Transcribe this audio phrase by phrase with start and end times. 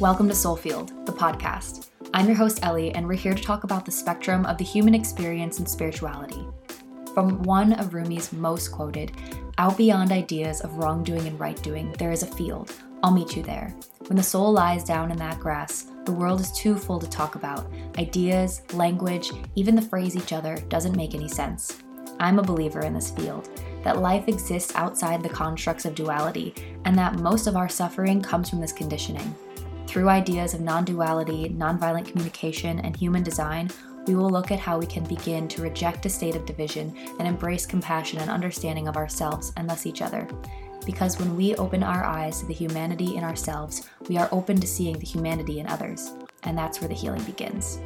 [0.00, 1.90] Welcome to Soulfield, the podcast.
[2.12, 4.92] I'm your host, Ellie, and we're here to talk about the spectrum of the human
[4.92, 6.44] experience and spirituality.
[7.14, 9.12] From one of Rumi's most quoted,
[9.58, 12.72] out beyond ideas of wrongdoing and right doing, there is a field.
[13.04, 13.72] I'll meet you there.
[14.08, 17.36] When the soul lies down in that grass, the world is too full to talk
[17.36, 17.72] about.
[17.96, 21.84] Ideas, language, even the phrase each other doesn't make any sense.
[22.18, 23.48] I'm a believer in this field
[23.84, 26.52] that life exists outside the constructs of duality,
[26.84, 29.34] and that most of our suffering comes from this conditioning.
[29.94, 33.70] Through ideas of non duality, nonviolent communication, and human design,
[34.08, 37.28] we will look at how we can begin to reject a state of division and
[37.28, 40.26] embrace compassion and understanding of ourselves and thus each other.
[40.84, 44.66] Because when we open our eyes to the humanity in ourselves, we are open to
[44.66, 46.10] seeing the humanity in others.
[46.42, 47.78] And that's where the healing begins.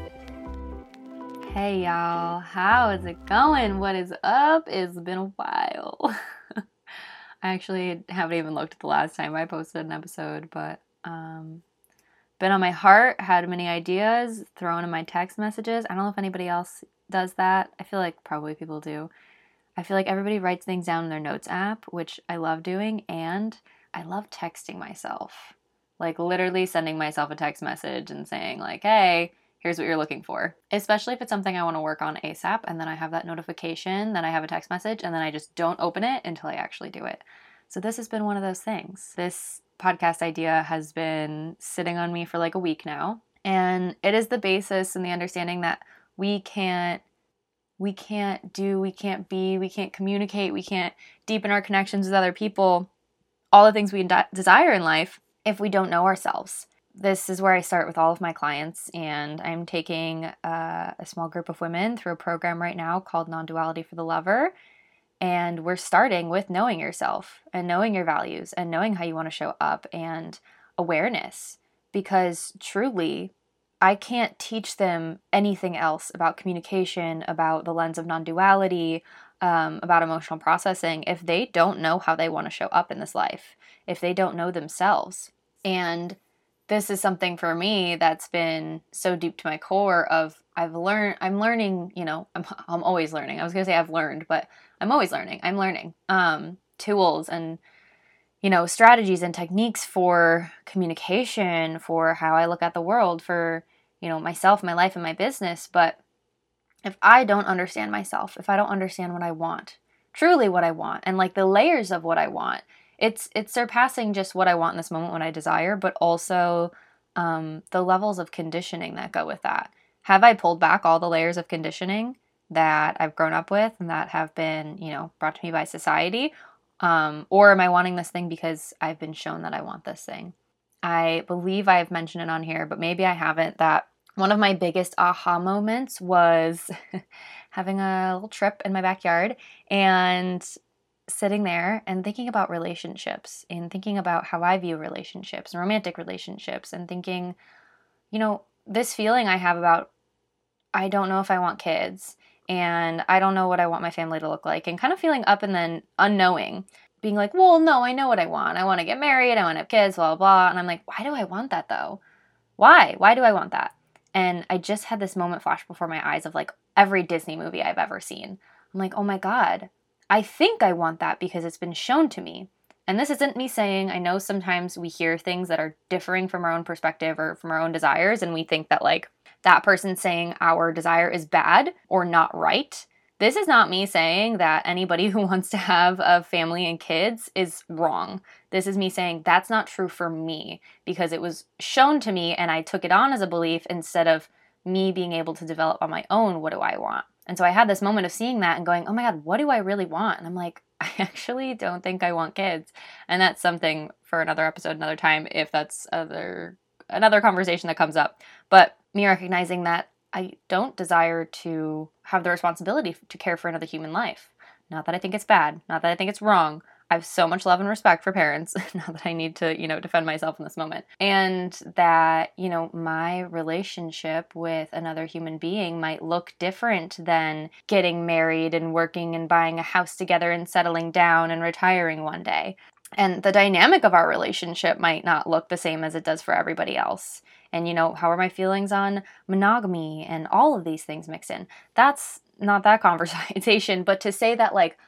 [1.52, 3.80] Hey y'all, how is it going?
[3.80, 4.64] What is up?
[4.66, 6.16] It's been a while.
[6.56, 11.60] I actually haven't even looked at the last time I posted an episode, but um
[12.38, 15.84] been on my heart, had many ideas thrown in my text messages.
[15.88, 17.70] I don't know if anybody else does that.
[17.78, 19.10] I feel like probably people do.
[19.76, 23.04] I feel like everybody writes things down in their notes app, which I love doing,
[23.08, 23.56] and
[23.94, 25.54] I love texting myself.
[25.98, 30.22] Like literally sending myself a text message and saying like, "Hey, here's what you're looking
[30.22, 30.56] for.
[30.70, 33.26] Especially if it's something I want to work on ASAP and then I have that
[33.26, 36.50] notification, then I have a text message, and then I just don't open it until
[36.50, 37.22] I actually do it.
[37.68, 39.12] So this has been one of those things.
[39.16, 43.22] This podcast idea has been sitting on me for like a week now.
[43.44, 45.80] And it is the basis and the understanding that
[46.16, 47.02] we can't
[47.80, 50.92] we can't do, we can't be, we can't communicate, we can't
[51.26, 52.90] deepen our connections with other people,
[53.52, 56.66] all the things we de- desire in life if we don't know ourselves
[56.98, 61.06] this is where I start with all of my clients, and I'm taking uh, a
[61.06, 64.52] small group of women through a program right now called Non Duality for the Lover.
[65.20, 69.26] And we're starting with knowing yourself and knowing your values and knowing how you want
[69.26, 70.38] to show up and
[70.76, 71.58] awareness.
[71.92, 73.32] Because truly,
[73.80, 79.02] I can't teach them anything else about communication, about the lens of non duality,
[79.40, 82.98] um, about emotional processing if they don't know how they want to show up in
[82.98, 85.30] this life, if they don't know themselves.
[85.64, 86.16] And
[86.68, 91.16] this is something for me that's been so deep to my core of I've learned
[91.20, 93.40] I'm learning, you know, I'm I'm always learning.
[93.40, 94.48] I was going to say I've learned, but
[94.80, 95.40] I'm always learning.
[95.42, 97.58] I'm learning um tools and
[98.40, 103.64] you know, strategies and techniques for communication, for how I look at the world, for,
[104.00, 105.98] you know, myself, my life and my business, but
[106.84, 109.78] if I don't understand myself, if I don't understand what I want,
[110.12, 112.62] truly what I want and like the layers of what I want,
[112.98, 116.72] it's it's surpassing just what I want in this moment, what I desire, but also
[117.16, 119.72] um, the levels of conditioning that go with that.
[120.08, 122.16] Have I pulled back all the layers of conditioning
[122.48, 125.64] that I've grown up with and that have been, you know, brought to me by
[125.64, 126.32] society?
[126.80, 130.00] Um, or am I wanting this thing because I've been shown that I want this
[130.06, 130.32] thing?
[130.82, 133.58] I believe I've mentioned it on here, but maybe I haven't.
[133.58, 136.70] That one of my biggest aha moments was
[137.50, 139.36] having a little trip in my backyard
[139.70, 140.42] and
[141.06, 145.98] sitting there and thinking about relationships and thinking about how I view relationships and romantic
[145.98, 147.34] relationships and thinking,
[148.10, 149.90] you know, this feeling I have about
[150.72, 152.16] I don't know if I want kids
[152.48, 154.98] and I don't know what I want my family to look like and kind of
[154.98, 156.64] feeling up and then unknowing,
[157.00, 158.58] being like, well, no, I know what I want.
[158.58, 160.50] I want to get married, I want to have kids, blah, blah, blah.
[160.50, 162.00] And I'm like, why do I want that though?
[162.56, 162.94] Why?
[162.98, 163.74] Why do I want that?
[164.14, 167.62] And I just had this moment flash before my eyes of like every Disney movie
[167.62, 168.38] I've ever seen.
[168.72, 169.70] I'm like, oh my God,
[170.10, 172.48] I think I want that because it's been shown to me.
[172.86, 176.44] And this isn't me saying, I know sometimes we hear things that are differing from
[176.44, 179.10] our own perspective or from our own desires, and we think that, like,
[179.42, 182.86] that person saying our desire is bad or not right.
[183.18, 187.30] This is not me saying that anybody who wants to have a family and kids
[187.34, 188.20] is wrong.
[188.50, 192.34] This is me saying that's not true for me because it was shown to me
[192.34, 194.28] and I took it on as a belief instead of
[194.64, 197.04] me being able to develop on my own what do I want.
[197.26, 199.36] And so I had this moment of seeing that and going, oh my God, what
[199.36, 200.18] do I really want?
[200.18, 202.72] And I'm like, I actually don't think I want kids.
[203.06, 206.56] And that's something for another episode, another time, if that's other
[206.90, 208.22] another conversation that comes up.
[208.48, 213.66] But me recognizing that I don't desire to have the responsibility to care for another
[213.66, 214.30] human life.
[214.70, 217.28] Not that I think it's bad, not that I think it's wrong, I have so
[217.28, 220.38] much love and respect for parents not that I need to, you know, defend myself
[220.38, 220.86] in this moment.
[221.00, 228.06] And that, you know, my relationship with another human being might look different than getting
[228.06, 232.56] married and working and buying a house together and settling down and retiring one day.
[232.94, 236.32] And the dynamic of our relationship might not look the same as it does for
[236.32, 237.20] everybody else.
[237.52, 241.30] And, you know, how are my feelings on monogamy and all of these things mixed
[241.30, 241.46] in?
[241.74, 244.78] That's not that conversation, but to say that, like,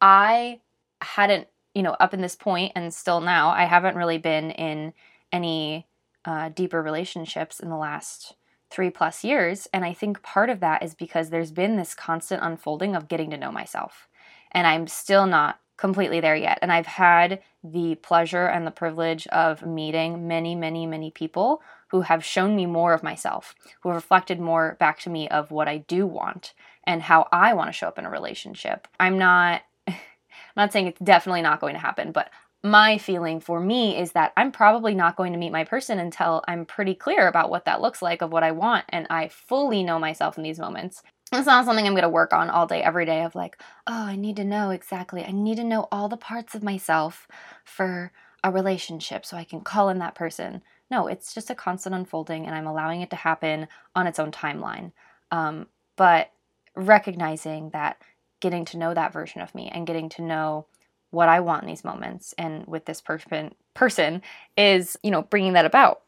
[0.00, 0.60] I
[1.02, 4.94] hadn't, you know, up in this point and still now, I haven't really been in
[5.32, 5.86] any
[6.24, 8.34] uh, deeper relationships in the last
[8.70, 9.68] three plus years.
[9.72, 13.30] And I think part of that is because there's been this constant unfolding of getting
[13.30, 14.08] to know myself.
[14.52, 16.58] And I'm still not completely there yet.
[16.62, 22.02] And I've had the pleasure and the privilege of meeting many, many, many people who
[22.02, 25.68] have shown me more of myself, who have reflected more back to me of what
[25.68, 28.88] I do want and how I want to show up in a relationship.
[28.98, 32.30] I'm not I'm not saying it's definitely not going to happen, but
[32.62, 36.42] my feeling for me is that I'm probably not going to meet my person until
[36.48, 39.84] I'm pretty clear about what that looks like of what I want and I fully
[39.84, 41.02] know myself in these moments.
[41.32, 43.92] It's not something I'm going to work on all day, every day of like, oh,
[44.06, 45.24] I need to know exactly.
[45.24, 47.26] I need to know all the parts of myself
[47.64, 48.12] for
[48.44, 50.62] a relationship so I can call in that person.
[50.88, 54.30] No, it's just a constant unfolding and I'm allowing it to happen on its own
[54.30, 54.92] timeline.
[55.32, 56.30] Um, but
[56.76, 58.00] recognizing that
[58.40, 60.66] getting to know that version of me and getting to know
[61.10, 64.22] what I want in these moments and with this person person
[64.56, 66.02] is, you know, bringing that about.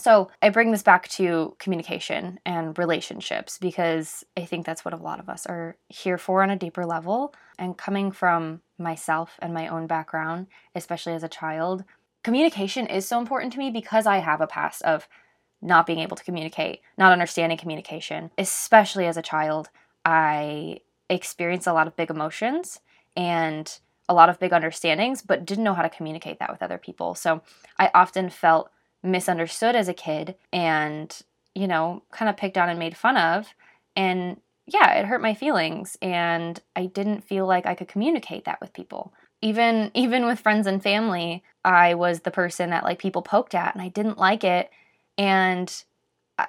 [0.00, 4.96] So I bring this back to communication and relationships because I think that's what a
[4.96, 7.34] lot of us are here for on a deeper level.
[7.58, 11.84] And coming from myself and my own background, especially as a child,
[12.24, 15.06] communication is so important to me because I have a past of
[15.60, 18.30] not being able to communicate, not understanding communication.
[18.38, 19.68] Especially as a child,
[20.06, 20.80] I
[21.10, 22.80] experienced a lot of big emotions
[23.14, 26.78] and a lot of big understandings, but didn't know how to communicate that with other
[26.78, 27.14] people.
[27.14, 27.42] So
[27.78, 28.70] I often felt
[29.02, 31.20] misunderstood as a kid and,
[31.54, 33.54] you know, kind of picked on and made fun of.
[33.96, 38.60] And yeah, it hurt my feelings and I didn't feel like I could communicate that
[38.60, 39.12] with people.
[39.42, 43.74] Even even with friends and family, I was the person that like people poked at
[43.74, 44.70] and I didn't like it
[45.18, 45.84] and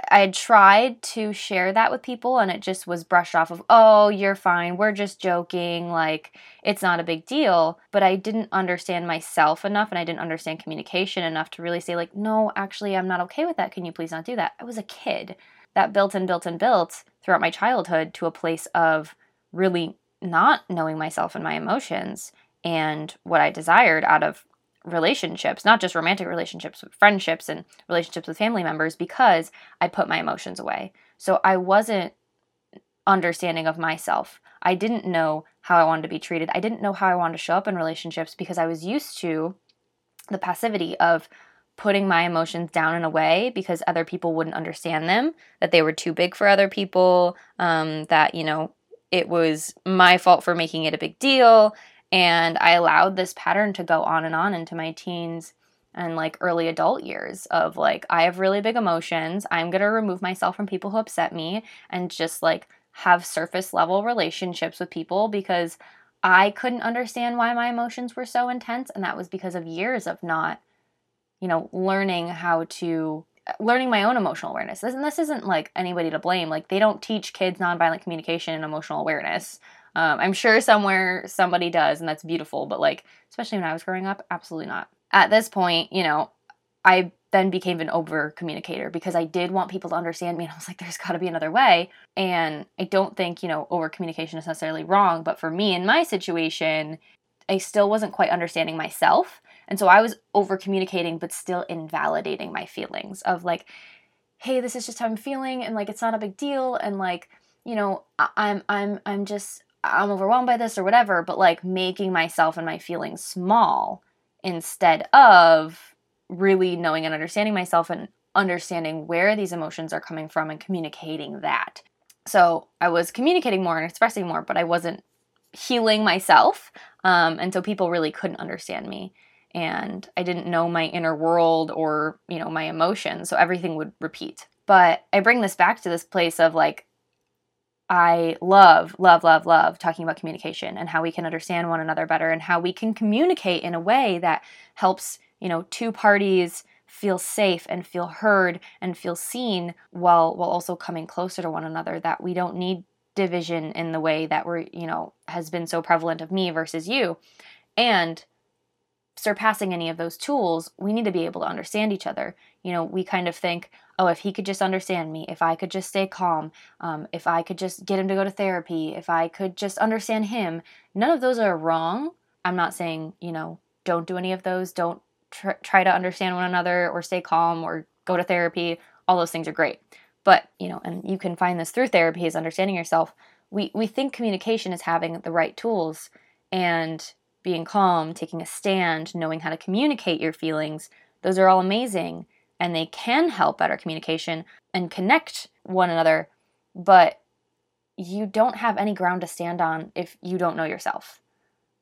[0.09, 3.63] I had tried to share that with people and it just was brushed off of,
[3.69, 4.77] oh, you're fine.
[4.77, 5.89] We're just joking.
[5.89, 7.79] Like, it's not a big deal.
[7.91, 11.95] But I didn't understand myself enough and I didn't understand communication enough to really say,
[11.95, 13.71] like, no, actually, I'm not okay with that.
[13.71, 14.53] Can you please not do that?
[14.59, 15.35] I was a kid.
[15.73, 19.15] That built and built and built throughout my childhood to a place of
[19.51, 22.31] really not knowing myself and my emotions
[22.63, 24.45] and what I desired out of
[24.85, 30.09] relationships, not just romantic relationships, but friendships and relationships with family members because I put
[30.09, 30.91] my emotions away.
[31.17, 32.13] So I wasn't
[33.05, 34.39] understanding of myself.
[34.61, 36.49] I didn't know how I wanted to be treated.
[36.53, 39.17] I didn't know how I wanted to show up in relationships because I was used
[39.19, 39.55] to
[40.29, 41.27] the passivity of
[41.77, 45.81] putting my emotions down in a way because other people wouldn't understand them, that they
[45.81, 48.71] were too big for other people, um, that, you know,
[49.09, 51.75] it was my fault for making it a big deal
[52.11, 55.53] and I allowed this pattern to go on and on into my teens
[55.93, 59.45] and like early adult years of like, I have really big emotions.
[59.51, 63.73] I'm going to remove myself from people who upset me and just like have surface
[63.73, 65.77] level relationships with people because
[66.23, 68.89] I couldn't understand why my emotions were so intense.
[68.93, 70.61] And that was because of years of not,
[71.39, 73.25] you know, learning how to
[73.59, 74.83] learning my own emotional awareness.
[74.83, 76.49] And this isn't like anybody to blame.
[76.49, 79.59] Like they don't teach kids nonviolent communication and emotional awareness.
[79.95, 83.83] Um, I'm sure somewhere somebody does, and that's beautiful, but like, especially when I was
[83.83, 84.89] growing up, absolutely not.
[85.11, 86.31] At this point, you know,
[86.85, 90.51] I then became an over communicator because I did want people to understand me, and
[90.51, 91.89] I was like, there's got to be another way.
[92.15, 95.85] And I don't think, you know, over communication is necessarily wrong, but for me in
[95.85, 96.97] my situation,
[97.49, 99.41] I still wasn't quite understanding myself.
[99.67, 103.65] And so I was over communicating, but still invalidating my feelings of like,
[104.37, 106.97] hey, this is just how I'm feeling, and like, it's not a big deal, and
[106.97, 107.29] like,
[107.65, 112.11] you know, I'm I'm I'm just I'm overwhelmed by this or whatever, but like making
[112.11, 114.03] myself and my feelings small
[114.43, 115.95] instead of
[116.29, 121.41] really knowing and understanding myself and understanding where these emotions are coming from and communicating
[121.41, 121.81] that.
[122.25, 125.03] So I was communicating more and expressing more, but I wasn't
[125.51, 126.71] healing myself.
[127.03, 129.13] Um, and so people really couldn't understand me.
[129.53, 133.29] And I didn't know my inner world or, you know, my emotions.
[133.29, 134.47] So everything would repeat.
[134.65, 136.85] But I bring this back to this place of like,
[137.91, 142.05] I love, love, love, love talking about communication and how we can understand one another
[142.05, 144.43] better and how we can communicate in a way that
[144.75, 150.49] helps, you know, two parties feel safe and feel heard and feel seen while while
[150.49, 154.45] also coming closer to one another that we don't need division in the way that
[154.45, 157.17] we're, you know, has been so prevalent of me versus you.
[157.75, 158.23] And
[159.15, 162.35] surpassing any of those tools, we need to be able to understand each other.
[162.63, 165.55] You know, we kind of think, oh, if he could just understand me, if I
[165.55, 168.95] could just stay calm, um, if I could just get him to go to therapy,
[168.95, 170.61] if I could just understand him,
[170.95, 172.11] none of those are wrong.
[172.43, 174.71] I'm not saying, you know, don't do any of those.
[174.71, 178.79] Don't tr- try to understand one another or stay calm or go to therapy.
[179.07, 179.79] All those things are great.
[180.23, 183.13] But, you know, and you can find this through therapy is understanding yourself.
[183.49, 186.09] We, we think communication is having the right tools
[186.51, 190.89] and being calm, taking a stand, knowing how to communicate your feelings.
[191.21, 192.25] Those are all amazing
[192.59, 196.29] and they can help better communication and connect one another,
[196.75, 197.19] but
[197.97, 201.21] you don't have any ground to stand on if you don't know yourself.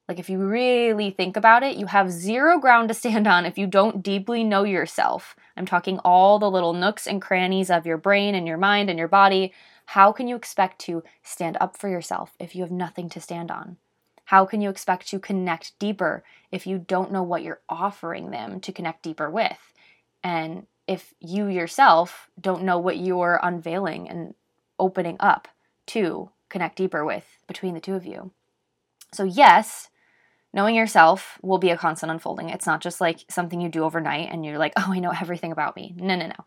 [0.08, 3.58] Like, if you really think about it, you have zero ground to stand on if
[3.58, 5.36] you don't deeply know yourself.
[5.56, 8.98] I'm talking all the little nooks and crannies of your brain and your mind and
[8.98, 9.54] your body.
[9.86, 13.52] How can you expect to stand up for yourself if you have nothing to stand
[13.52, 13.78] on?
[14.30, 18.60] How can you expect to connect deeper if you don't know what you're offering them
[18.60, 19.74] to connect deeper with?
[20.24, 24.36] And if you yourself don't know what you're unveiling and
[24.78, 25.48] opening up
[25.88, 28.30] to connect deeper with between the two of you.
[29.12, 29.90] So, yes,
[30.54, 32.50] knowing yourself will be a constant unfolding.
[32.50, 35.52] It's not just like something you do overnight and you're like, oh, I know everything
[35.52, 35.96] about me.
[35.98, 36.46] No, no, no.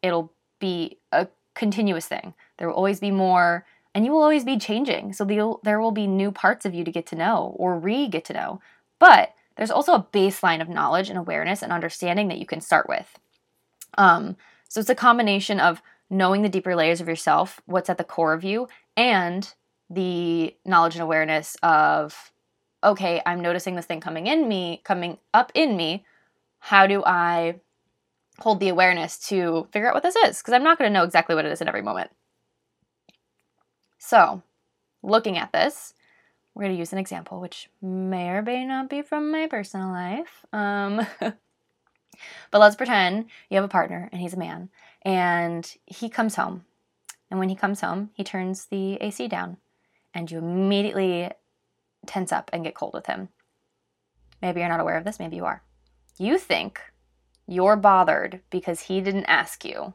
[0.00, 2.34] It'll be a continuous thing.
[2.58, 5.14] There will always be more, and you will always be changing.
[5.14, 5.24] So,
[5.64, 8.34] there will be new parts of you to get to know or re get to
[8.34, 8.60] know.
[8.98, 12.90] But there's also a baseline of knowledge and awareness and understanding that you can start
[12.90, 13.18] with.
[13.96, 14.36] Um,
[14.68, 18.34] so, it's a combination of knowing the deeper layers of yourself, what's at the core
[18.34, 19.54] of you, and
[19.88, 22.32] the knowledge and awareness of,
[22.84, 26.04] okay, I'm noticing this thing coming in me, coming up in me.
[26.58, 27.60] How do I
[28.40, 30.36] hold the awareness to figure out what this is?
[30.36, 32.10] Because I'm not going to know exactly what it is in every moment.
[34.06, 34.40] So,
[35.02, 35.92] looking at this,
[36.54, 39.88] we're going to use an example, which may or may not be from my personal
[39.88, 40.46] life.
[40.52, 44.68] Um, but let's pretend you have a partner and he's a man
[45.02, 46.64] and he comes home.
[47.32, 49.56] And when he comes home, he turns the AC down,
[50.14, 51.28] and you immediately
[52.06, 53.30] tense up and get cold with him.
[54.40, 55.64] Maybe you're not aware of this, maybe you are.
[56.16, 56.80] You think
[57.48, 59.94] you're bothered because he didn't ask you,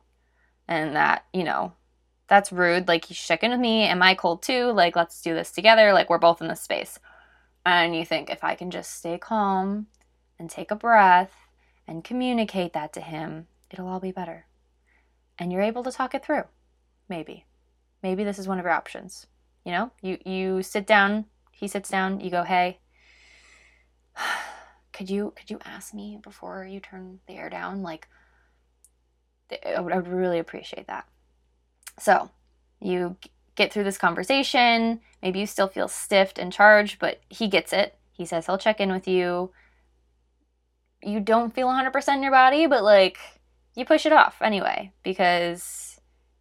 [0.68, 1.72] and that, you know,
[2.32, 2.88] that's rude.
[2.88, 3.84] Like, he's checking with me.
[3.84, 4.72] Am I cold too?
[4.72, 5.94] Like, let's do this together.
[5.94, 6.98] Like, we're both in this space.
[7.64, 9.86] And you think, if I can just stay calm
[10.40, 11.34] and take a breath
[11.88, 14.48] and communicate that to him, it'll all be better
[15.42, 16.44] and you're able to talk it through.
[17.10, 17.46] Maybe.
[18.04, 19.26] Maybe this is one of your options.
[19.66, 22.80] You know, you you sit down, he sits down, you go, "Hey,
[24.94, 27.82] could you could you ask me before you turn the air down?
[27.82, 28.08] Like
[29.66, 31.08] I would, I would really appreciate that."
[32.02, 32.32] So,
[32.80, 33.16] you
[33.54, 35.02] get through this conversation.
[35.22, 37.96] Maybe you still feel stiffed and charged, but he gets it.
[38.12, 39.52] He says he'll check in with you.
[41.04, 43.20] You don't feel 100% in your body, but like
[43.76, 46.00] you push it off anyway because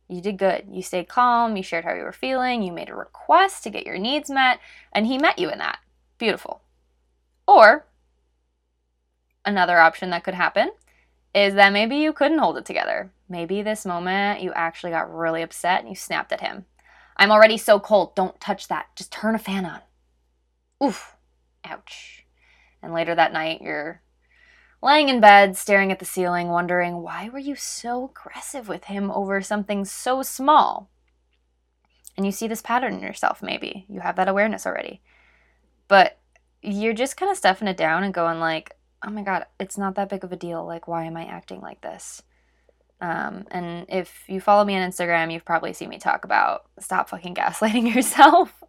[0.08, 0.64] you did good.
[0.70, 3.84] You stayed calm, you shared how you were feeling, you made a request to get
[3.84, 4.60] your needs met,
[4.94, 5.80] and he met you in that.
[6.16, 6.62] Beautiful.
[7.46, 7.84] Or
[9.44, 10.70] another option that could happen
[11.34, 13.12] is that maybe you couldn't hold it together.
[13.28, 16.64] Maybe this moment you actually got really upset and you snapped at him.
[17.16, 18.14] I'm already so cold.
[18.16, 18.86] Don't touch that.
[18.96, 19.80] Just turn a fan on.
[20.82, 21.16] Oof.
[21.64, 22.24] Ouch.
[22.82, 24.02] And later that night, you're
[24.82, 29.10] laying in bed, staring at the ceiling, wondering why were you so aggressive with him
[29.10, 30.90] over something so small?
[32.16, 33.86] And you see this pattern in yourself, maybe.
[33.88, 35.02] You have that awareness already.
[35.86, 36.18] But
[36.62, 39.94] you're just kind of stuffing it down and going like, oh my god, it's not
[39.94, 40.64] that big of a deal.
[40.64, 42.22] Like, why am I acting like this?
[43.00, 47.08] Um, and if you follow me on Instagram, you've probably seen me talk about stop
[47.08, 48.62] fucking gaslighting yourself.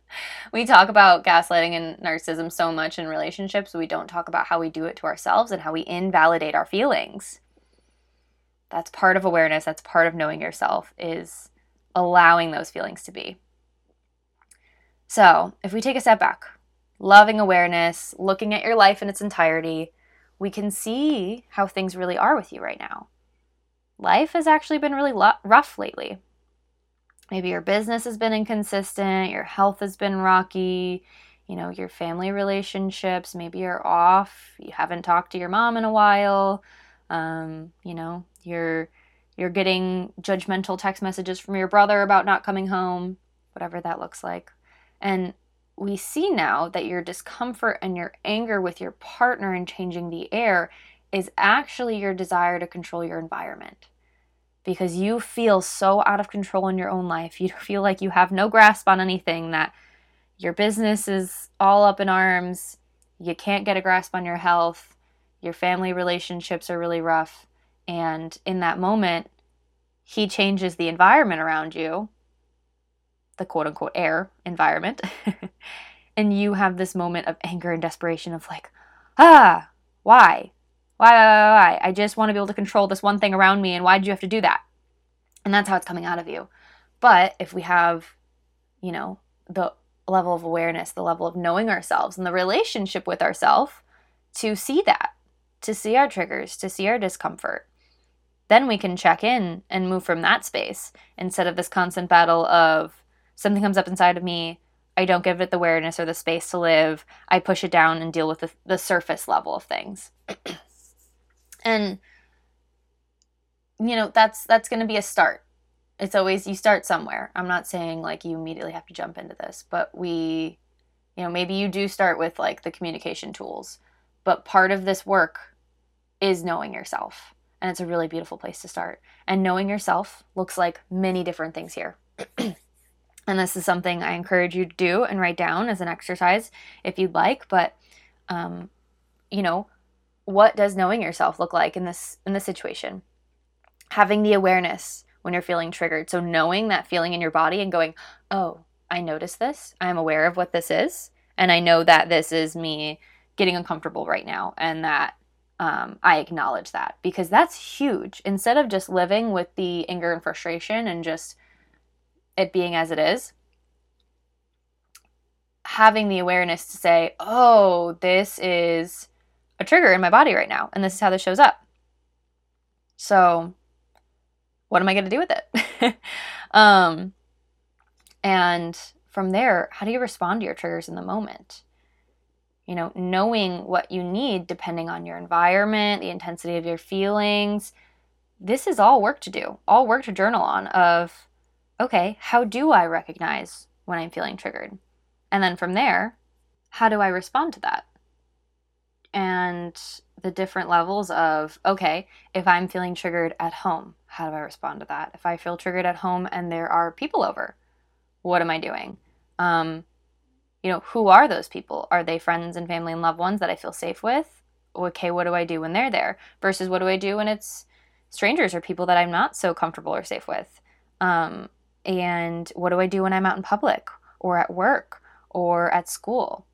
[0.53, 4.59] we talk about gaslighting and narcissism so much in relationships, we don't talk about how
[4.59, 7.41] we do it to ourselves and how we invalidate our feelings.
[8.69, 11.49] That's part of awareness, that's part of knowing yourself, is
[11.93, 13.37] allowing those feelings to be.
[15.07, 16.45] So, if we take a step back,
[16.99, 19.91] loving awareness, looking at your life in its entirety,
[20.41, 23.07] we can see how things really are with you right now
[24.01, 26.17] life has actually been really lo- rough lately.
[27.29, 31.03] Maybe your business has been inconsistent, your health has been rocky,
[31.47, 35.85] you know, your family relationships, maybe you're off, you haven't talked to your mom in
[35.85, 36.63] a while,
[37.09, 38.89] um, you know, you're
[39.37, 43.17] you're getting judgmental text messages from your brother about not coming home,
[43.53, 44.51] whatever that looks like.
[44.99, 45.33] And
[45.81, 50.31] we see now that your discomfort and your anger with your partner in changing the
[50.31, 50.69] air
[51.11, 53.87] is actually your desire to control your environment
[54.63, 57.41] because you feel so out of control in your own life.
[57.41, 59.73] You feel like you have no grasp on anything, that
[60.37, 62.77] your business is all up in arms,
[63.19, 64.95] you can't get a grasp on your health,
[65.41, 67.47] your family relationships are really rough.
[67.87, 69.31] And in that moment,
[70.03, 72.09] he changes the environment around you,
[73.41, 75.01] the quote unquote air environment.
[76.15, 78.71] and you have this moment of anger and desperation of like,
[79.17, 79.69] ah,
[80.03, 80.51] why?
[80.97, 81.79] Why, why, why, why?
[81.81, 83.97] I just want to be able to control this one thing around me, and why
[83.97, 84.61] did you have to do that?
[85.43, 86.47] And that's how it's coming out of you.
[86.99, 88.05] But if we have,
[88.81, 89.19] you know,
[89.49, 89.73] the
[90.07, 93.71] level of awareness, the level of knowing ourselves, and the relationship with ourselves
[94.35, 95.13] to see that,
[95.61, 97.67] to see our triggers, to see our discomfort,
[98.49, 102.45] then we can check in and move from that space instead of this constant battle
[102.45, 103.00] of
[103.41, 104.59] something comes up inside of me.
[104.95, 107.05] I don't give it the awareness or the space to live.
[107.27, 110.11] I push it down and deal with the, the surface level of things.
[111.65, 111.97] and
[113.79, 115.43] you know, that's that's going to be a start.
[115.99, 117.31] It's always you start somewhere.
[117.35, 120.59] I'm not saying like you immediately have to jump into this, but we
[121.17, 123.79] you know, maybe you do start with like the communication tools,
[124.23, 125.39] but part of this work
[126.19, 127.33] is knowing yourself.
[127.59, 129.01] And it's a really beautiful place to start.
[129.27, 131.97] And knowing yourself looks like many different things here.
[133.27, 136.51] and this is something I encourage you to do and write down as an exercise
[136.83, 137.47] if you'd like.
[137.47, 137.75] But,
[138.29, 138.69] um,
[139.29, 139.67] you know,
[140.25, 143.01] what does knowing yourself look like in this in this situation?
[143.91, 146.09] Having the awareness when you're feeling triggered.
[146.09, 147.93] So knowing that feeling in your body and going,
[148.29, 149.75] oh, I notice this.
[149.79, 151.11] I'm aware of what this is.
[151.37, 152.99] And I know that this is me
[153.35, 155.15] getting uncomfortable right now and that
[155.59, 158.21] um, I acknowledge that because that's huge.
[158.25, 161.35] Instead of just living with the anger and frustration and just
[162.41, 163.33] it being as it is,
[165.65, 169.07] having the awareness to say, oh, this is
[169.59, 171.65] a trigger in my body right now, and this is how this shows up.
[172.97, 173.53] So,
[174.69, 175.97] what am I going to do with it?
[176.51, 177.13] um,
[178.23, 178.77] and
[179.09, 181.63] from there, how do you respond to your triggers in the moment?
[182.71, 187.73] you know, knowing what you need depending on your environment, the intensity of your feelings.
[188.39, 191.27] This is all work to do, all work to journal on of,
[191.81, 194.77] okay, how do I recognize when I'm feeling triggered?
[195.31, 196.17] And then from there,
[196.69, 197.85] how do I respond to that?
[199.13, 199.79] And
[200.21, 204.79] the different levels of, okay, if I'm feeling triggered at home, how do I respond
[204.81, 205.11] to that?
[205.15, 207.55] If I feel triggered at home and there are people over,
[208.21, 208.97] what am I doing?
[209.39, 209.83] Um,
[210.61, 211.87] you know, who are those people?
[211.89, 214.43] Are they friends and family and loved ones that I feel safe with?
[214.75, 216.19] Okay, what do I do when they're there?
[216.41, 217.65] Versus what do I do when it's
[218.11, 220.61] strangers or people that I'm not so comfortable or safe with?
[221.01, 221.49] Um,
[221.85, 223.87] and what do I do when I'm out in public
[224.19, 226.45] or at work or at school?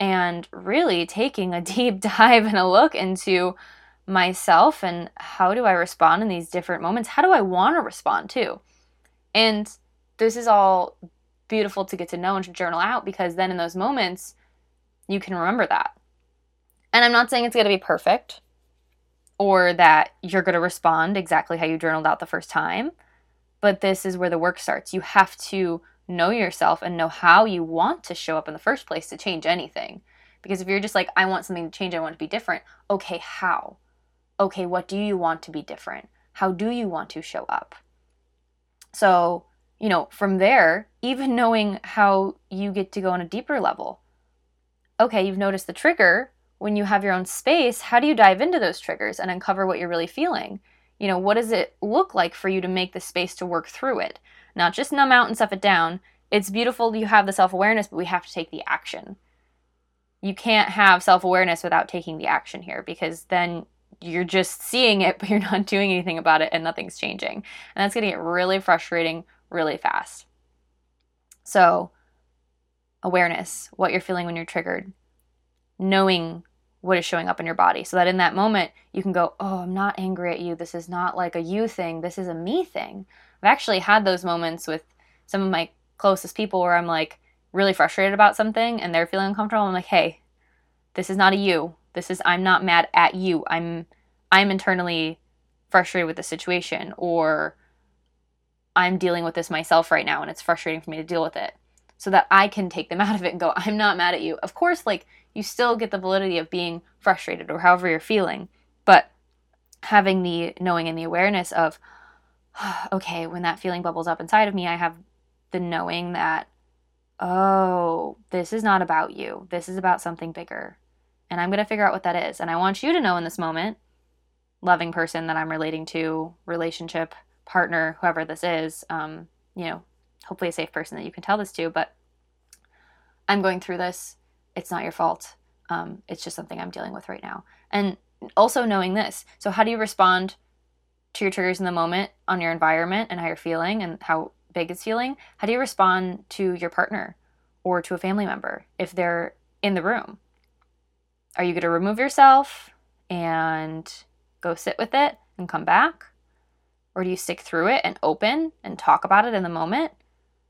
[0.00, 3.54] And really taking a deep dive and a look into
[4.06, 7.08] myself and how do I respond in these different moments?
[7.08, 8.60] How do I want to respond too?
[9.34, 9.70] And
[10.18, 10.96] this is all
[11.48, 14.34] beautiful to get to know and to journal out because then in those moments
[15.08, 15.92] you can remember that.
[16.92, 18.40] And I'm not saying it's going to be perfect
[19.38, 22.92] or that you're going to respond exactly how you journaled out the first time,
[23.64, 24.92] but this is where the work starts.
[24.92, 28.60] You have to know yourself and know how you want to show up in the
[28.60, 30.02] first place to change anything.
[30.42, 32.62] Because if you're just like, I want something to change, I want to be different,
[32.90, 33.78] okay, how?
[34.38, 36.10] Okay, what do you want to be different?
[36.32, 37.74] How do you want to show up?
[38.92, 39.46] So,
[39.80, 44.00] you know, from there, even knowing how you get to go on a deeper level.
[45.00, 46.32] Okay, you've noticed the trigger.
[46.58, 49.66] When you have your own space, how do you dive into those triggers and uncover
[49.66, 50.60] what you're really feeling?
[50.98, 53.66] You know, what does it look like for you to make the space to work
[53.66, 54.20] through it?
[54.54, 56.00] Not just numb out and stuff it down.
[56.30, 59.16] It's beautiful you have the self awareness, but we have to take the action.
[60.22, 63.66] You can't have self awareness without taking the action here because then
[64.00, 67.36] you're just seeing it, but you're not doing anything about it and nothing's changing.
[67.36, 67.44] And
[67.82, 70.26] that's going to get really frustrating really fast.
[71.44, 71.90] So,
[73.02, 74.92] awareness, what you're feeling when you're triggered,
[75.78, 76.42] knowing
[76.84, 79.32] what is showing up in your body so that in that moment you can go,
[79.40, 80.54] Oh, I'm not angry at you.
[80.54, 82.02] This is not like a you thing.
[82.02, 83.06] This is a me thing.
[83.42, 84.84] I've actually had those moments with
[85.24, 87.18] some of my closest people where I'm like
[87.52, 89.64] really frustrated about something and they're feeling uncomfortable.
[89.64, 90.20] I'm like, Hey,
[90.92, 91.74] this is not a you.
[91.94, 93.44] This is, I'm not mad at you.
[93.48, 93.86] I'm,
[94.30, 95.18] I'm internally
[95.70, 97.56] frustrated with the situation or
[98.76, 101.36] I'm dealing with this myself right now and it's frustrating for me to deal with
[101.36, 101.54] it
[101.96, 104.20] so that I can take them out of it and go, I'm not mad at
[104.20, 104.36] you.
[104.42, 108.48] Of course, like you still get the validity of being frustrated or however you're feeling,
[108.84, 109.10] but
[109.82, 111.78] having the knowing and the awareness of,
[112.92, 114.96] okay, when that feeling bubbles up inside of me, I have
[115.50, 116.48] the knowing that,
[117.20, 119.46] oh, this is not about you.
[119.50, 120.78] This is about something bigger.
[121.30, 122.40] And I'm going to figure out what that is.
[122.40, 123.78] And I want you to know in this moment,
[124.62, 129.82] loving person that I'm relating to, relationship, partner, whoever this is, um, you know,
[130.26, 131.94] hopefully a safe person that you can tell this to, but
[133.28, 134.16] I'm going through this.
[134.56, 135.34] It's not your fault.
[135.70, 137.44] Um, it's just something I'm dealing with right now.
[137.70, 137.96] And
[138.36, 139.24] also knowing this.
[139.38, 140.36] So, how do you respond
[141.14, 144.32] to your triggers in the moment on your environment and how you're feeling and how
[144.52, 145.16] big it's feeling?
[145.36, 147.16] How do you respond to your partner
[147.62, 150.18] or to a family member if they're in the room?
[151.36, 152.70] Are you going to remove yourself
[153.10, 153.92] and
[154.40, 156.04] go sit with it and come back?
[156.94, 159.92] Or do you stick through it and open and talk about it in the moment?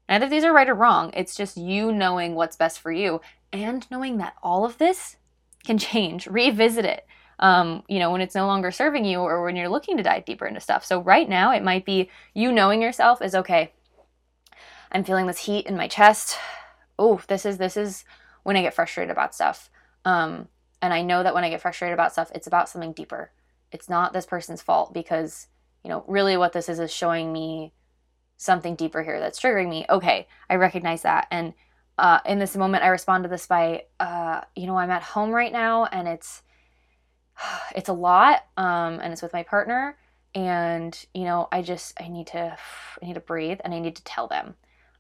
[0.09, 1.11] Neither of these are right or wrong.
[1.14, 3.23] It's just you knowing what's best for you
[3.55, 5.17] and knowing that all of this
[5.64, 6.27] can change.
[6.40, 7.07] Revisit it.
[7.38, 10.25] um, you know, when it's no longer serving you or when you're looking to dive
[10.25, 10.85] deeper into stuff.
[10.85, 13.73] So right now, it might be you knowing yourself is okay.
[14.93, 16.37] I'm feeling this heat in my chest.
[16.99, 18.05] Oh, this is this is
[18.45, 19.69] when I get frustrated about stuff.
[20.05, 20.49] Um,
[20.81, 23.33] and I know that when I get frustrated about stuff, it's about something deeper.
[23.73, 25.49] It's not this person's fault because,
[25.83, 27.73] you know, really what this is is showing me
[28.37, 29.87] something deeper here that's triggering me.
[29.88, 31.27] Okay, I recognize that.
[31.31, 31.55] And
[31.96, 35.30] uh, in this moment, I respond to this by, uh, you know, I'm at home
[35.30, 36.42] right now and it's
[37.76, 39.96] it's a lot um, and it's with my partner
[40.35, 42.57] and you know i just i need to
[43.02, 44.54] i need to breathe and i need to tell them.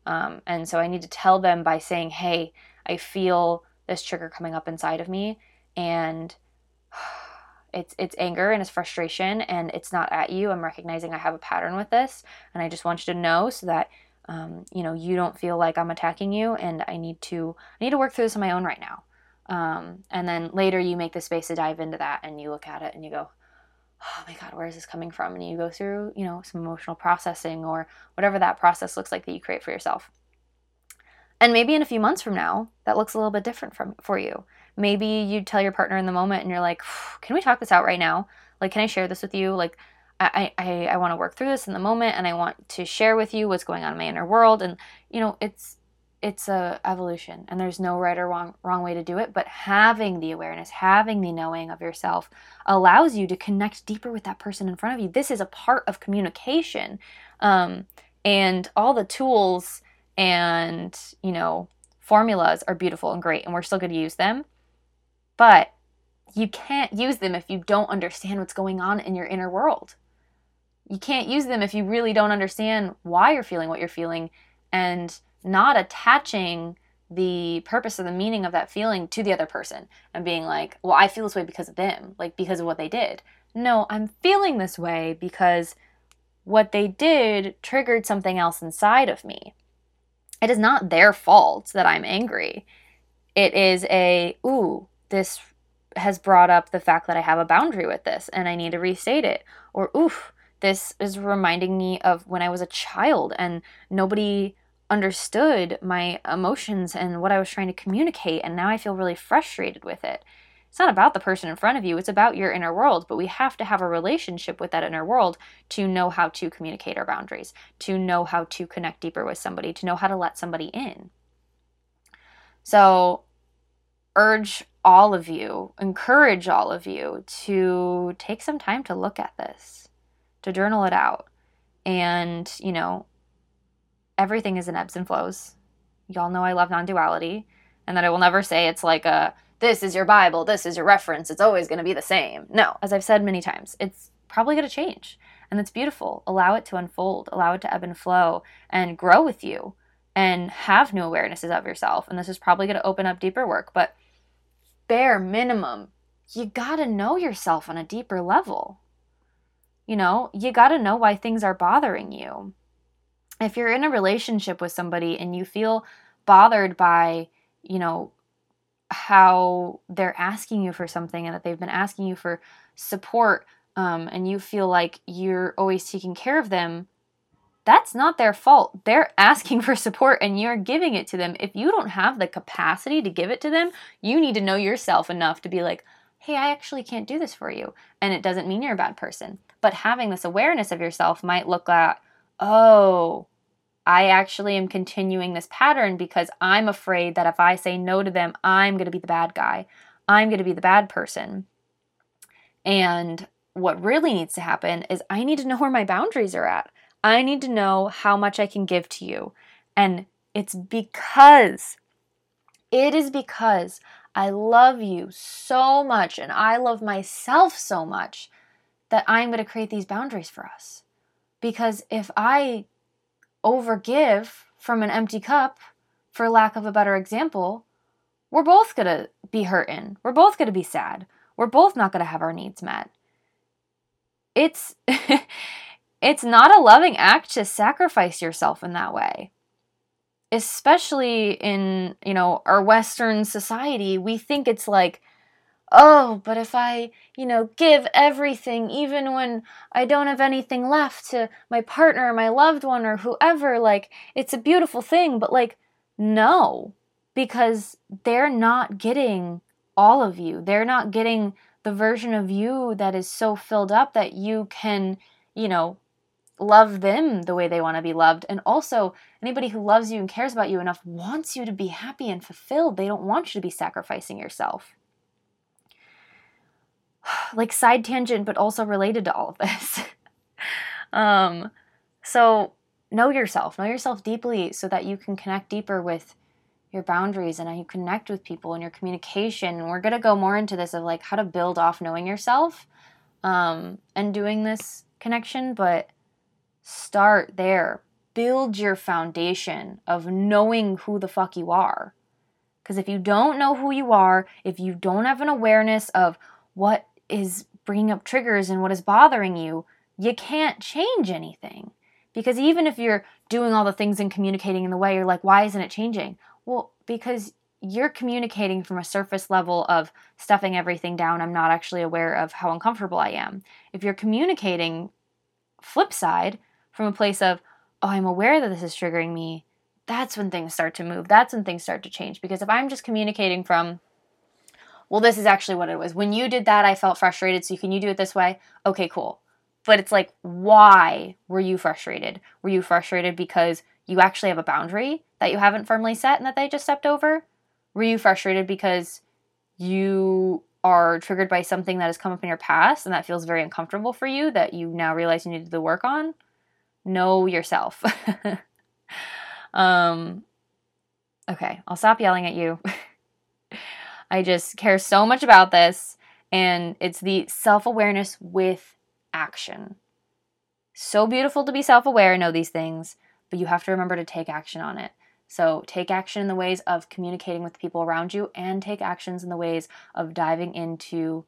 [0.06, 2.52] Um, and so i need to tell them by saying hey
[2.86, 5.38] i feel this trigger coming up inside of me
[5.76, 6.34] and
[7.74, 10.50] it's it's anger and it's frustration and it's not at you.
[10.50, 13.50] I'm recognizing i have a pattern with this and i just want you to know
[13.50, 13.88] so that
[14.28, 17.84] um, you know you don't feel like i'm attacking you and i need to i
[17.84, 19.02] need to work through this on my own right now
[19.46, 22.66] um, and then later you make the space to dive into that and you look
[22.66, 23.28] at it and you go,
[24.02, 25.34] oh my God, where is this coming from?
[25.34, 29.26] And you go through, you know, some emotional processing or whatever that process looks like
[29.26, 30.10] that you create for yourself.
[31.40, 33.94] And maybe in a few months from now, that looks a little bit different from
[34.00, 34.44] for you.
[34.76, 36.82] Maybe you tell your partner in the moment and you're like,
[37.20, 38.28] can we talk this out right now?
[38.60, 39.54] Like, can I share this with you?
[39.54, 39.76] Like,
[40.20, 42.84] I, I, I want to work through this in the moment and I want to
[42.84, 44.62] share with you what's going on in my inner world.
[44.62, 44.76] And,
[45.10, 45.76] you know, it's
[46.24, 49.46] it's a evolution and there's no right or wrong wrong way to do it but
[49.46, 52.30] having the awareness having the knowing of yourself
[52.64, 55.44] allows you to connect deeper with that person in front of you this is a
[55.44, 56.98] part of communication
[57.40, 57.86] um,
[58.24, 59.82] and all the tools
[60.16, 61.68] and you know
[62.00, 64.46] formulas are beautiful and great and we're still going to use them
[65.36, 65.74] but
[66.34, 69.94] you can't use them if you don't understand what's going on in your inner world
[70.88, 74.30] you can't use them if you really don't understand why you're feeling what you're feeling
[74.72, 76.76] and not attaching
[77.10, 80.78] the purpose or the meaning of that feeling to the other person and being like,
[80.82, 83.22] well, I feel this way because of them, like because of what they did.
[83.54, 85.74] No, I'm feeling this way because
[86.44, 89.54] what they did triggered something else inside of me.
[90.42, 92.66] It is not their fault that I'm angry.
[93.34, 95.40] It is a, ooh, this
[95.96, 98.72] has brought up the fact that I have a boundary with this and I need
[98.72, 99.44] to restate it.
[99.72, 100.32] Or, oof,
[100.64, 104.56] this is reminding me of when I was a child and nobody
[104.88, 109.14] understood my emotions and what I was trying to communicate, and now I feel really
[109.14, 110.24] frustrated with it.
[110.70, 113.18] It's not about the person in front of you, it's about your inner world, but
[113.18, 115.36] we have to have a relationship with that inner world
[115.68, 119.74] to know how to communicate our boundaries, to know how to connect deeper with somebody,
[119.74, 121.10] to know how to let somebody in.
[122.62, 123.24] So,
[124.16, 129.34] urge all of you, encourage all of you to take some time to look at
[129.36, 129.90] this,
[130.44, 131.26] to journal it out.
[131.84, 133.06] And, you know,
[134.16, 135.56] everything is in ebbs and flows.
[136.08, 137.46] Y'all know I love non duality,
[137.86, 140.76] and that I will never say it's like a this is your Bible, this is
[140.76, 142.46] your reference, it's always going to be the same.
[142.50, 145.18] No, as I've said many times, it's probably going to change.
[145.50, 146.22] And that's beautiful.
[146.26, 149.74] Allow it to unfold, allow it to ebb and flow and grow with you
[150.14, 152.08] and have new awarenesses of yourself.
[152.08, 153.94] And this is probably going to open up deeper work, but
[154.86, 155.88] bare minimum,
[156.32, 158.80] you got to know yourself on a deeper level.
[159.86, 162.54] You know, you got to know why things are bothering you
[163.40, 165.84] if you're in a relationship with somebody and you feel
[166.26, 167.28] bothered by,
[167.62, 168.12] you know,
[168.90, 172.40] how they're asking you for something and that they've been asking you for
[172.76, 176.86] support um, and you feel like you're always taking care of them,
[177.64, 178.84] that's not their fault.
[178.84, 181.34] They're asking for support and you're giving it to them.
[181.40, 183.70] If you don't have the capacity to give it to them,
[184.00, 185.84] you need to know yourself enough to be like,
[186.18, 187.74] hey, I actually can't do this for you.
[188.00, 189.38] And it doesn't mean you're a bad person.
[189.64, 191.98] But having this awareness of yourself might look at,
[192.38, 193.28] oh,
[193.86, 198.10] I actually am continuing this pattern because I'm afraid that if I say no to
[198.10, 199.64] them, I'm going to be the bad guy.
[200.06, 201.46] I'm going to be the bad person.
[202.62, 206.44] And what really needs to happen is I need to know where my boundaries are
[206.44, 206.70] at.
[207.02, 209.32] I need to know how much I can give to you.
[209.74, 211.78] And it's because,
[212.70, 213.80] it is because
[214.14, 218.28] I love you so much and I love myself so much
[218.94, 220.84] that I'm going to create these boundaries for us.
[221.40, 222.66] Because if I
[223.44, 225.58] overgive from an empty cup,
[226.12, 227.66] for lack of a better example,
[228.30, 229.96] we're both going to be hurting.
[230.04, 231.06] We're both going to be sad.
[231.36, 232.88] We're both not going to have our needs met.
[234.36, 234.76] It's
[236.00, 239.32] it's not a loving act to sacrifice yourself in that way.
[240.30, 245.02] Especially in, you know, our western society, we think it's like
[245.74, 251.10] oh, but if I, you know, give everything, even when I don't have anything left
[251.10, 255.58] to my partner, my loved one, or whoever, like, it's a beautiful thing, but like,
[255.98, 256.72] no,
[257.14, 259.40] because they're not getting
[259.76, 260.40] all of you.
[260.40, 261.34] They're not getting
[261.64, 264.98] the version of you that is so filled up that you can,
[265.34, 265.76] you know,
[266.38, 268.26] love them the way they want to be loved.
[268.28, 271.68] And also, anybody who loves you and cares about you enough wants you to be
[271.68, 272.76] happy and fulfilled.
[272.76, 274.74] They don't want you to be sacrificing yourself.
[277.34, 279.80] like side tangent, but also related to all of this.
[280.92, 281.50] um,
[282.02, 282.52] so
[282.90, 286.14] know yourself, know yourself deeply so that you can connect deeper with
[286.72, 289.60] your boundaries and how you connect with people and your communication.
[289.60, 292.06] And we're going to go more into this of like how to build off knowing
[292.06, 292.66] yourself
[293.22, 295.88] um, and doing this connection, but
[296.62, 297.80] start there.
[298.12, 301.94] Build your foundation of knowing who the fuck you are.
[302.62, 306.18] Because if you don't know who you are, if you don't have an awareness of
[306.54, 309.64] what is bringing up triggers and what is bothering you,
[309.98, 311.70] you can't change anything.
[312.12, 315.24] Because even if you're doing all the things and communicating in the way, you're like,
[315.24, 316.16] why isn't it changing?
[316.46, 321.20] Well, because you're communicating from a surface level of stuffing everything down.
[321.20, 323.42] I'm not actually aware of how uncomfortable I am.
[323.72, 324.90] If you're communicating
[325.62, 326.38] flip side
[326.72, 327.40] from a place of,
[327.82, 329.44] oh, I'm aware that this is triggering me,
[329.86, 331.08] that's when things start to move.
[331.08, 332.20] That's when things start to change.
[332.20, 333.80] Because if I'm just communicating from,
[334.94, 335.92] well, this is actually what it was.
[335.92, 337.44] When you did that, I felt frustrated.
[337.44, 338.38] So can you do it this way?
[338.64, 339.20] Okay, cool.
[339.66, 342.20] But it's like, why were you frustrated?
[342.42, 346.26] Were you frustrated because you actually have a boundary that you haven't firmly set and
[346.26, 347.24] that they just stepped over?
[347.74, 349.00] Were you frustrated because
[349.56, 353.24] you are triggered by something that has come up in your past and that feels
[353.24, 356.14] very uncomfortable for you that you now realize you need to work on?
[356.84, 357.82] Know yourself.
[359.54, 360.22] um,
[361.28, 362.60] okay, I'll stop yelling at you.
[364.10, 365.96] I just care so much about this,
[366.30, 368.76] and it's the self awareness with
[369.12, 369.76] action.
[370.74, 372.96] So beautiful to be self aware and know these things,
[373.30, 374.92] but you have to remember to take action on it.
[375.28, 379.24] So take action in the ways of communicating with people around you and take actions
[379.24, 381.24] in the ways of diving into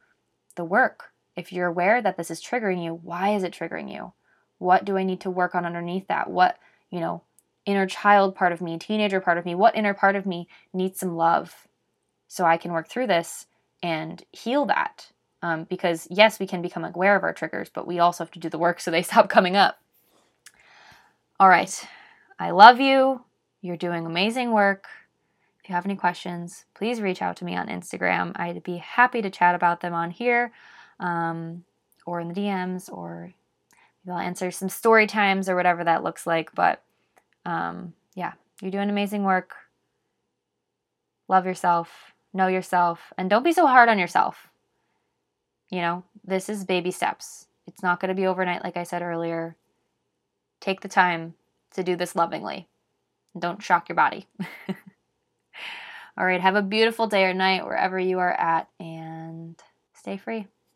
[0.55, 1.13] the work.
[1.35, 4.13] If you're aware that this is triggering you, why is it triggering you?
[4.59, 6.31] What do I need to work on underneath that?
[6.31, 6.59] What,
[6.91, 7.23] you know,
[7.65, 11.01] inner child part of me, teenager part of me, what inner part of me needs
[11.01, 11.67] some love
[12.29, 13.47] so I can work through this
[13.83, 15.11] and heal that?
[15.43, 18.39] Um, because yes, we can become aware of our triggers, but we also have to
[18.39, 19.79] do the work so they stop coming up.
[21.39, 21.87] All right.
[22.39, 23.23] I love you.
[23.61, 24.87] You're doing amazing work.
[25.63, 28.33] If you have any questions, please reach out to me on Instagram.
[28.37, 30.53] I'd be happy to chat about them on here
[31.01, 31.65] um,
[32.07, 33.33] or in the DMs, or
[34.05, 36.55] maybe I'll answer some story times or whatever that looks like.
[36.55, 36.83] But
[37.45, 39.55] um, yeah, you're doing amazing work.
[41.29, 44.49] Love yourself, know yourself, and don't be so hard on yourself.
[45.71, 47.47] You know, this is baby steps.
[47.67, 49.57] It's not going to be overnight, like I said earlier.
[50.61, 51.35] Take the time
[51.75, 52.69] to do this lovingly.
[53.39, 54.27] Don't shock your body.
[56.19, 59.61] All right, have a beautiful day or night wherever you are at and
[59.93, 60.47] stay free.